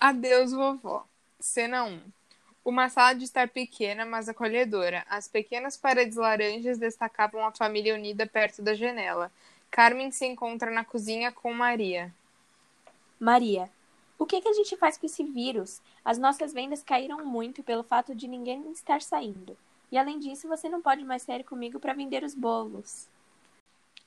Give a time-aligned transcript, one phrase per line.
[0.00, 1.04] Adeus, vovó.
[1.40, 2.00] Cena 1.
[2.64, 5.04] Uma sala de estar pequena, mas acolhedora.
[5.08, 9.32] As pequenas paredes laranjas destacavam a família unida perto da janela.
[9.70, 12.14] Carmen se encontra na cozinha com Maria.
[13.18, 13.68] Maria,
[14.16, 15.80] o que, que a gente faz com esse vírus?
[16.04, 19.56] As nossas vendas caíram muito pelo fato de ninguém estar saindo.
[19.90, 23.08] E além disso, você não pode mais sair comigo para vender os bolos.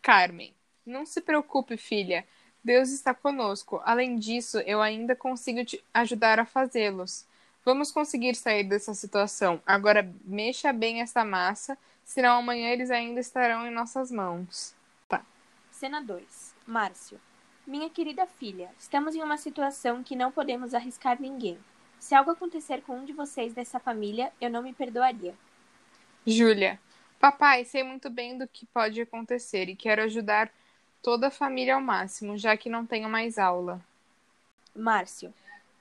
[0.01, 0.53] Carmen,
[0.85, 2.25] não se preocupe, filha.
[2.63, 3.81] Deus está conosco.
[3.83, 7.25] Além disso, eu ainda consigo te ajudar a fazê-los.
[7.65, 9.61] Vamos conseguir sair dessa situação.
[9.65, 14.75] Agora mexa bem essa massa, senão amanhã eles ainda estarão em nossas mãos.
[15.07, 15.23] Tá.
[15.71, 16.55] Cena 2.
[16.65, 17.19] Márcio.
[17.65, 21.57] Minha querida filha, estamos em uma situação que não podemos arriscar ninguém.
[21.99, 25.35] Se algo acontecer com um de vocês dessa família, eu não me perdoaria.
[26.25, 26.79] Júlia.
[27.19, 30.51] Papai, sei muito bem do que pode acontecer e quero ajudar
[31.01, 33.81] toda a família ao máximo, já que não tenho mais aula.
[34.75, 35.33] Márcio.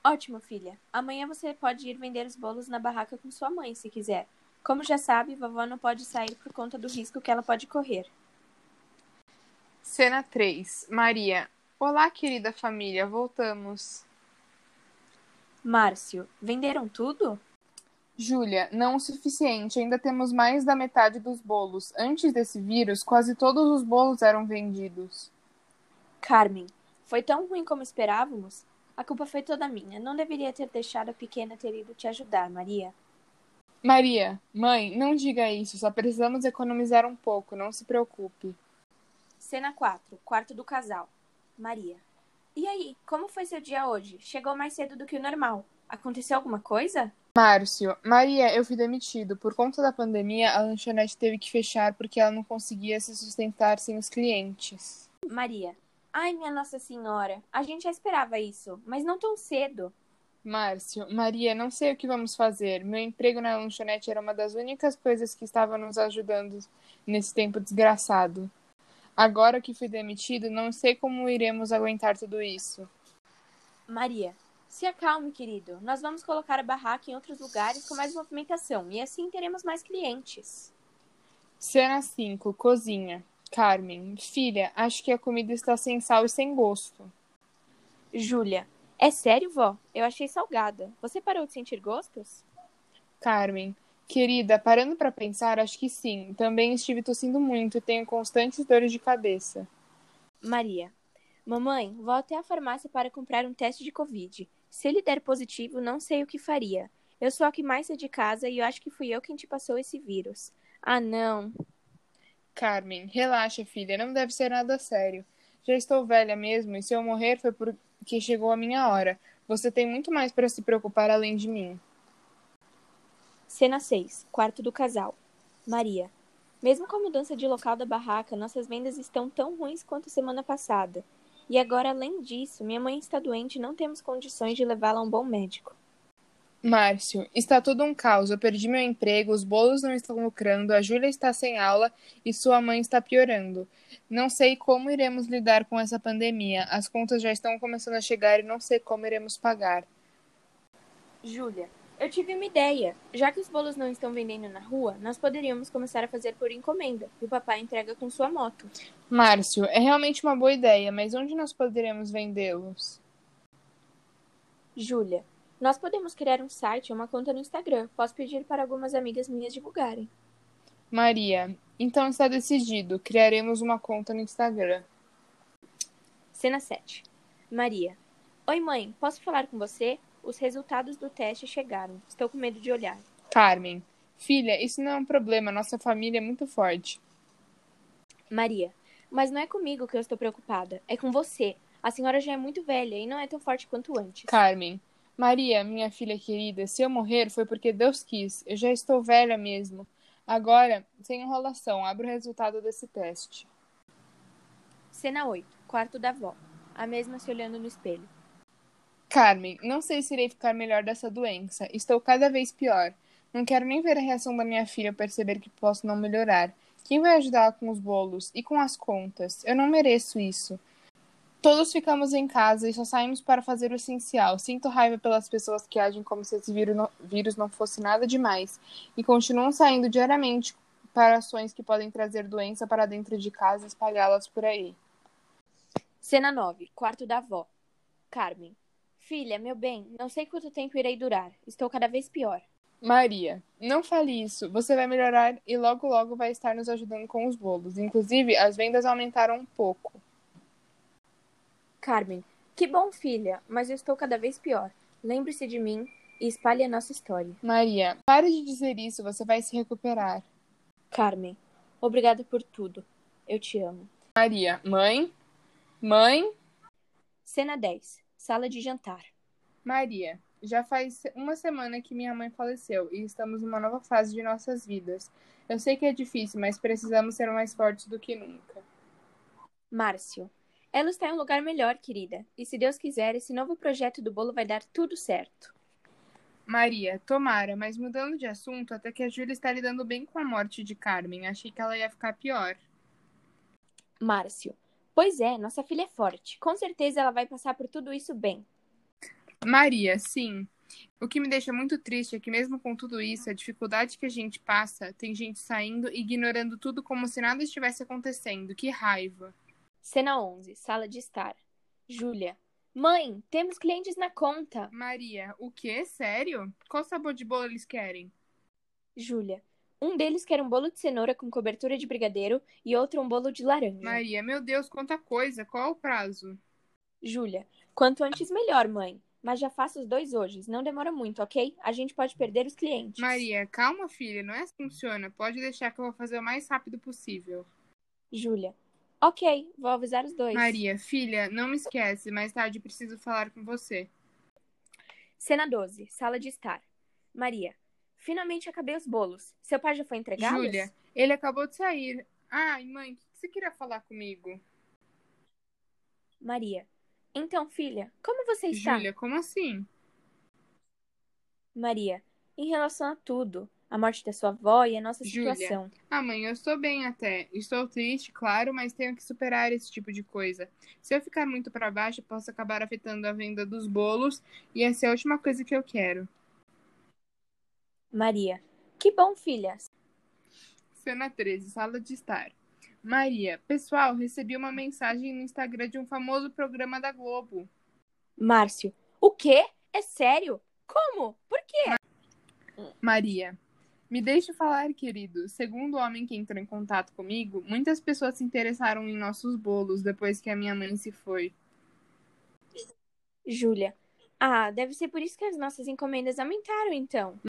[0.03, 0.77] Ótimo, filha.
[0.91, 4.27] Amanhã você pode ir vender os bolos na barraca com sua mãe, se quiser.
[4.63, 8.05] Como já sabe, vovó não pode sair por conta do risco que ela pode correr.
[9.81, 10.87] Cena 3.
[10.89, 11.49] Maria.
[11.79, 14.03] Olá, querida família, voltamos.
[15.63, 16.27] Márcio.
[16.41, 17.39] Venderam tudo?
[18.17, 21.93] Júlia, não o suficiente, ainda temos mais da metade dos bolos.
[21.97, 25.31] Antes desse vírus, quase todos os bolos eram vendidos.
[26.19, 26.67] Carmen,
[27.05, 28.63] foi tão ruim como esperávamos?
[28.95, 29.99] A culpa foi toda minha.
[29.99, 32.93] Não deveria ter deixado a pequena ter ido te ajudar, Maria.
[33.83, 35.77] Maria, mãe, não diga isso.
[35.77, 37.55] Só precisamos economizar um pouco.
[37.55, 38.55] Não se preocupe.
[39.39, 40.19] Cena 4.
[40.23, 41.09] Quarto do casal.
[41.57, 41.97] Maria.
[42.55, 44.17] E aí, como foi seu dia hoje?
[44.19, 45.65] Chegou mais cedo do que o normal.
[45.89, 47.11] Aconteceu alguma coisa?
[47.35, 49.37] Márcio, Maria, eu fui demitido.
[49.37, 53.79] Por conta da pandemia, a lanchonete teve que fechar porque ela não conseguia se sustentar
[53.79, 55.09] sem os clientes.
[55.29, 55.73] Maria.
[56.11, 59.93] Ai, minha Nossa Senhora, a gente já esperava isso, mas não tão cedo.
[60.43, 62.83] Márcio, Maria, não sei o que vamos fazer.
[62.83, 66.59] Meu emprego na lanchonete era uma das únicas coisas que estava nos ajudando
[67.07, 68.51] nesse tempo desgraçado.
[69.15, 72.89] Agora que fui demitido, não sei como iremos aguentar tudo isso.
[73.87, 74.35] Maria,
[74.71, 75.79] se acalme, querido.
[75.81, 79.83] Nós vamos colocar a barraca em outros lugares com mais movimentação e assim teremos mais
[79.83, 80.73] clientes.
[81.59, 83.23] Cena 5, cozinha.
[83.51, 87.03] Carmen, filha, acho que a comida está sem sal e sem gosto.
[88.13, 88.65] Júlia,
[88.97, 89.75] é sério, vó?
[89.93, 90.89] Eu achei salgada.
[91.01, 92.41] Você parou de sentir gostos?
[93.19, 93.75] Carmen,
[94.07, 96.33] querida, parando para pensar, acho que sim.
[96.37, 99.67] Também estive tossindo muito e tenho constantes dores de cabeça.
[100.41, 100.93] Maria,
[101.45, 104.49] mamãe, vou até a farmácia para comprar um teste de Covid.
[104.71, 106.89] Se ele der positivo, não sei o que faria.
[107.19, 109.35] Eu sou a que mais sei de casa e eu acho que fui eu quem
[109.35, 110.51] te passou esse vírus.
[110.81, 111.53] Ah, não.
[112.55, 115.25] Carmen, relaxa, filha, não deve ser nada sério.
[115.63, 119.19] Já estou velha mesmo, e se eu morrer foi porque chegou a minha hora.
[119.47, 121.79] Você tem muito mais para se preocupar além de mim.
[123.47, 124.25] Cena 6.
[124.31, 125.13] Quarto do casal.
[125.67, 126.09] Maria.
[126.63, 130.41] Mesmo com a mudança de local da barraca, nossas vendas estão tão ruins quanto semana
[130.41, 131.03] passada.
[131.51, 135.03] E agora, além disso, minha mãe está doente e não temos condições de levá-la a
[135.03, 135.75] um bom médico.
[136.63, 138.29] Márcio, está tudo um caos.
[138.31, 141.91] Eu perdi meu emprego, os bolos não estão lucrando, a Júlia está sem aula
[142.23, 143.67] e sua mãe está piorando.
[144.09, 146.63] Não sei como iremos lidar com essa pandemia.
[146.69, 149.83] As contas já estão começando a chegar e não sei como iremos pagar.
[151.21, 151.67] Júlia,
[152.01, 152.95] eu tive uma ideia.
[153.13, 156.51] Já que os bolos não estão vendendo na rua, nós poderíamos começar a fazer por
[156.51, 158.67] encomenda e o papai entrega com sua moto.
[159.07, 162.99] Márcio, é realmente uma boa ideia, mas onde nós poderemos vendê-los?
[164.75, 165.23] Júlia,
[165.59, 167.87] nós podemos criar um site ou uma conta no Instagram.
[167.95, 170.09] Posso pedir para algumas amigas minhas divulgarem.
[170.89, 172.97] Maria, então está decidido.
[172.97, 174.81] Criaremos uma conta no Instagram.
[176.33, 177.03] Cena 7.
[177.51, 177.95] Maria.
[178.47, 179.99] Oi, mãe, posso falar com você?
[180.23, 182.01] Os resultados do teste chegaram.
[182.07, 182.97] Estou com medo de olhar.
[183.31, 183.83] Carmen.
[184.17, 185.51] Filha, isso não é um problema.
[185.51, 187.01] Nossa família é muito forte.
[188.29, 188.71] Maria.
[189.09, 190.81] Mas não é comigo que eu estou preocupada.
[190.87, 191.55] É com você.
[191.81, 194.25] A senhora já é muito velha e não é tão forte quanto antes.
[194.25, 194.79] Carmen.
[195.17, 198.43] Maria, minha filha querida, se eu morrer foi porque Deus quis.
[198.47, 199.85] Eu já estou velha mesmo.
[200.25, 203.47] Agora, sem enrolação, abra o resultado desse teste.
[204.91, 205.45] Cena 8.
[205.67, 206.35] Quarto da avó.
[206.75, 208.07] A mesma se olhando no espelho.
[209.11, 211.67] Carmen, não sei se irei ficar melhor dessa doença.
[211.73, 212.93] Estou cada vez pior.
[213.33, 216.53] Não quero nem ver a reação da minha filha perceber que posso não melhorar.
[216.85, 219.43] Quem vai ajudar com os bolos e com as contas?
[219.43, 220.57] Eu não mereço isso.
[221.41, 224.39] Todos ficamos em casa e só saímos para fazer o essencial.
[224.39, 228.61] Sinto raiva pelas pessoas que agem como se esse vírus não fosse nada demais
[228.95, 230.55] e continuam saindo diariamente
[230.93, 234.73] para ações que podem trazer doença para dentro de casa e espalhá-las por aí.
[235.99, 236.71] Cena 9.
[236.73, 237.45] Quarto da avó.
[238.09, 238.55] Carmen.
[239.11, 241.33] Filha, meu bem, não sei quanto tempo irei durar.
[241.45, 242.41] Estou cada vez pior.
[242.81, 244.49] Maria, não fale isso.
[244.49, 247.77] Você vai melhorar e logo logo vai estar nos ajudando com os bolos.
[247.77, 249.91] Inclusive, as vendas aumentaram um pouco.
[251.81, 252.23] Carmen,
[252.55, 254.71] que bom, filha, mas eu estou cada vez pior.
[255.03, 255.85] Lembre-se de mim
[256.17, 257.35] e espalhe a nossa história.
[257.43, 260.23] Maria, pare de dizer isso, você vai se recuperar.
[260.89, 261.35] Carmen,
[261.81, 262.81] obrigada por tudo.
[263.27, 263.89] Eu te amo.
[264.15, 265.11] Maria, mãe?
[265.81, 266.31] Mãe?
[267.25, 268.01] Cena 10.
[268.21, 269.03] Sala de jantar.
[269.63, 274.21] Maria, já faz uma semana que minha mãe faleceu e estamos numa nova fase de
[274.21, 275.11] nossas vidas.
[275.49, 278.63] Eu sei que é difícil, mas precisamos ser mais fortes do que nunca.
[279.71, 280.29] Márcio.
[280.71, 282.23] Ela está em um lugar melhor, querida.
[282.37, 285.51] E se Deus quiser, esse novo projeto do bolo vai dar tudo certo.
[286.45, 290.23] Maria, tomara, mas mudando de assunto, até que a Júlia está lidando bem com a
[290.23, 291.25] morte de Carmen.
[291.25, 292.55] Achei que ela ia ficar pior.
[293.99, 294.55] Márcio.
[294.93, 296.37] Pois é, nossa filha é forte.
[296.39, 298.45] Com certeza ela vai passar por tudo isso bem.
[299.45, 300.47] Maria, sim.
[300.99, 304.05] O que me deixa muito triste é que, mesmo com tudo isso, a dificuldade que
[304.05, 308.55] a gente passa, tem gente saindo e ignorando tudo como se nada estivesse acontecendo.
[308.55, 309.33] Que raiva.
[309.81, 310.55] Cena 11.
[310.55, 311.35] Sala de estar.
[311.87, 312.37] Júlia.
[312.73, 314.69] Mãe, temos clientes na conta.
[314.71, 315.83] Maria, o quê?
[315.85, 316.53] Sério?
[316.69, 318.11] Qual sabor de bolo eles querem?
[318.95, 319.43] Júlia.
[319.81, 323.31] Um deles quer um bolo de cenoura com cobertura de brigadeiro e outro um bolo
[323.31, 323.81] de laranja.
[323.81, 325.43] Maria, meu Deus, quanta coisa.
[325.43, 326.37] Qual é o prazo?
[327.01, 327.47] Júlia.
[327.73, 329.01] Quanto antes melhor, mãe.
[329.23, 330.41] Mas já faço os dois hoje.
[330.47, 331.55] Não demora muito, ok?
[331.63, 332.99] A gente pode perder os clientes.
[332.99, 334.21] Maria, calma, filha.
[334.21, 335.09] Não é assim que funciona.
[335.09, 337.45] Pode deixar que eu vou fazer o mais rápido possível.
[338.11, 338.55] Júlia.
[338.99, 340.35] Ok, vou avisar os dois.
[340.35, 342.11] Maria, filha, não me esquece.
[342.11, 343.89] Mais tarde preciso falar com você.
[345.17, 345.87] Cena 12.
[345.87, 346.61] Sala de estar.
[347.13, 347.55] Maria.
[348.01, 349.31] Finalmente acabei os bolos.
[349.43, 350.43] Seu pai já foi entregá-los?
[350.43, 352.05] Júlia, ele acabou de sair.
[352.31, 354.41] Ai, mãe, o que você queria falar comigo?
[356.19, 356.67] Maria.
[357.13, 358.75] Então, filha, como você está?
[358.75, 359.65] Júlia, como assim?
[361.55, 362.01] Maria.
[362.35, 363.47] Em relação a tudo.
[363.69, 365.35] A morte da sua avó e a nossa Júlia.
[365.35, 365.71] situação.
[365.89, 367.29] Ah, mãe, eu estou bem até.
[367.31, 370.49] Estou triste, claro, mas tenho que superar esse tipo de coisa.
[370.81, 374.23] Se eu ficar muito para baixo, posso acabar afetando a venda dos bolos
[374.55, 376.07] e essa é a última coisa que eu quero.
[377.91, 378.41] Maria.
[378.79, 379.57] Que bom, filha.
[380.73, 382.31] Cena 13, sala de estar.
[382.81, 387.47] Maria, pessoal, recebi uma mensagem no Instagram de um famoso programa da Globo.
[388.17, 388.73] Márcio.
[388.99, 389.45] O quê?
[389.73, 390.41] É sério?
[390.65, 391.15] Como?
[391.29, 391.75] Por quê?
[392.81, 393.37] Maria,
[393.89, 395.27] me deixe falar, querido.
[395.27, 399.83] Segundo o homem que entrou em contato comigo, muitas pessoas se interessaram em nossos bolos
[399.83, 401.33] depois que a minha mãe se foi.
[403.27, 403.75] Júlia.
[404.19, 407.19] Ah, deve ser por isso que as nossas encomendas aumentaram, então.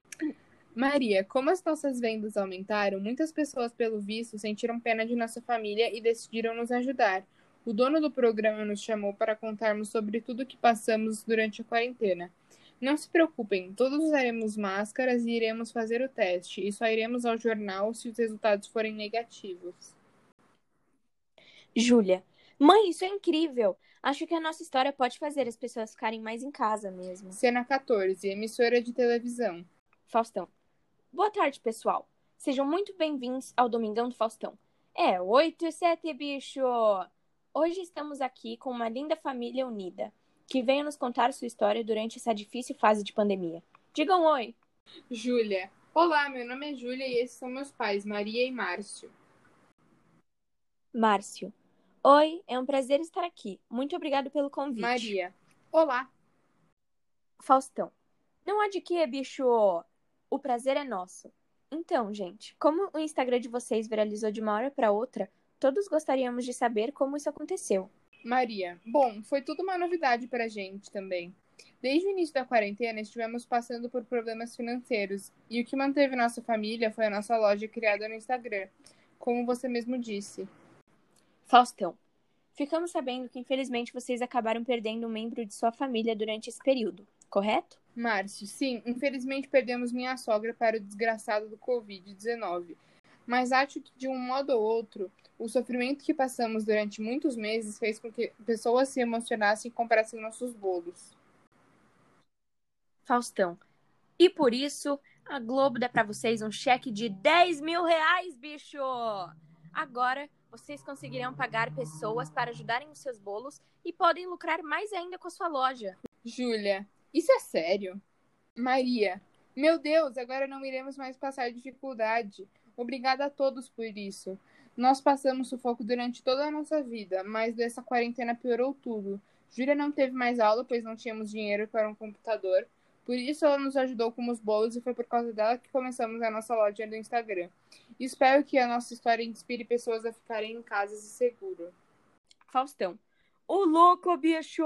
[0.74, 5.94] Maria, como as nossas vendas aumentaram, muitas pessoas, pelo visto, sentiram pena de nossa família
[5.94, 7.26] e decidiram nos ajudar.
[7.64, 11.64] O dono do programa nos chamou para contarmos sobre tudo o que passamos durante a
[11.64, 12.32] quarentena.
[12.80, 17.36] Não se preocupem, todos usaremos máscaras e iremos fazer o teste, e só iremos ao
[17.36, 19.94] jornal se os resultados forem negativos.
[21.76, 22.24] Júlia.
[22.58, 23.76] Mãe, isso é incrível.
[24.02, 27.30] Acho que a nossa história pode fazer as pessoas ficarem mais em casa mesmo.
[27.32, 29.64] Cena 14, emissora de televisão.
[30.06, 30.48] Faustão.
[31.12, 32.08] Boa tarde, pessoal.
[32.38, 34.58] Sejam muito bem-vindos ao Domingão do Faustão.
[34.94, 36.62] É, 8 e 7, bicho!
[37.52, 40.10] Hoje estamos aqui com uma linda família unida,
[40.46, 43.62] que veio nos contar sua história durante essa difícil fase de pandemia.
[43.92, 44.56] Digam oi!
[45.10, 45.70] Júlia.
[45.92, 49.12] Olá, meu nome é Júlia e esses são meus pais, Maria e Márcio.
[50.94, 51.52] Márcio.
[52.02, 53.60] Oi, é um prazer estar aqui.
[53.68, 54.80] Muito obrigado pelo convite.
[54.80, 55.34] Maria.
[55.70, 56.10] Olá.
[57.38, 57.92] Faustão.
[58.46, 59.84] Não há de que, bicho!
[60.32, 61.30] O prazer é nosso.
[61.70, 66.46] Então, gente, como o Instagram de vocês viralizou de uma hora para outra, todos gostaríamos
[66.46, 67.90] de saber como isso aconteceu.
[68.24, 68.80] Maria.
[68.86, 71.34] Bom, foi tudo uma novidade pra gente também.
[71.82, 76.40] Desde o início da quarentena, estivemos passando por problemas financeiros, e o que manteve nossa
[76.40, 78.68] família foi a nossa loja criada no Instagram,
[79.18, 80.48] como você mesmo disse.
[81.44, 81.94] Faustão.
[82.54, 87.06] Ficamos sabendo que infelizmente vocês acabaram perdendo um membro de sua família durante esse período,
[87.32, 87.78] correto?
[87.96, 92.76] Márcio, sim, infelizmente perdemos minha sogra para o desgraçado do Covid-19.
[93.26, 97.78] Mas acho que, de um modo ou outro, o sofrimento que passamos durante muitos meses
[97.78, 101.16] fez com que pessoas se emocionassem e comprassem nossos bolos.
[103.04, 103.58] Faustão.
[104.18, 108.78] E por isso, a Globo dá pra vocês um cheque de 10 mil reais, bicho!
[109.72, 115.18] Agora, vocês conseguirão pagar pessoas para ajudarem os seus bolos e podem lucrar mais ainda
[115.18, 115.96] com a sua loja.
[116.24, 118.00] Júlia, isso é sério?
[118.56, 119.20] Maria,
[119.54, 122.48] meu Deus, agora não iremos mais passar dificuldade.
[122.76, 124.38] Obrigada a todos por isso.
[124.76, 129.20] Nós passamos sufoco durante toda a nossa vida, mas dessa quarentena piorou tudo.
[129.50, 132.66] Júlia não teve mais aula, pois não tínhamos dinheiro para um computador.
[133.04, 136.22] Por isso, ela nos ajudou com os bolos e foi por causa dela que começamos
[136.22, 137.50] a nossa loja do Instagram.
[138.00, 141.72] Espero que a nossa história inspire pessoas a ficarem em casas e seguro.
[142.48, 142.98] Faustão.
[143.46, 144.62] Ô louco, bicho!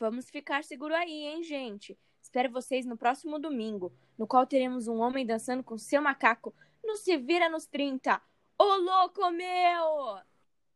[0.00, 1.94] Vamos ficar seguro aí, hein, gente?
[2.22, 6.96] Espero vocês no próximo domingo, no qual teremos um homem dançando com seu macaco no
[6.96, 8.18] Se Vira nos 30.
[8.58, 10.29] Ô louco, meu!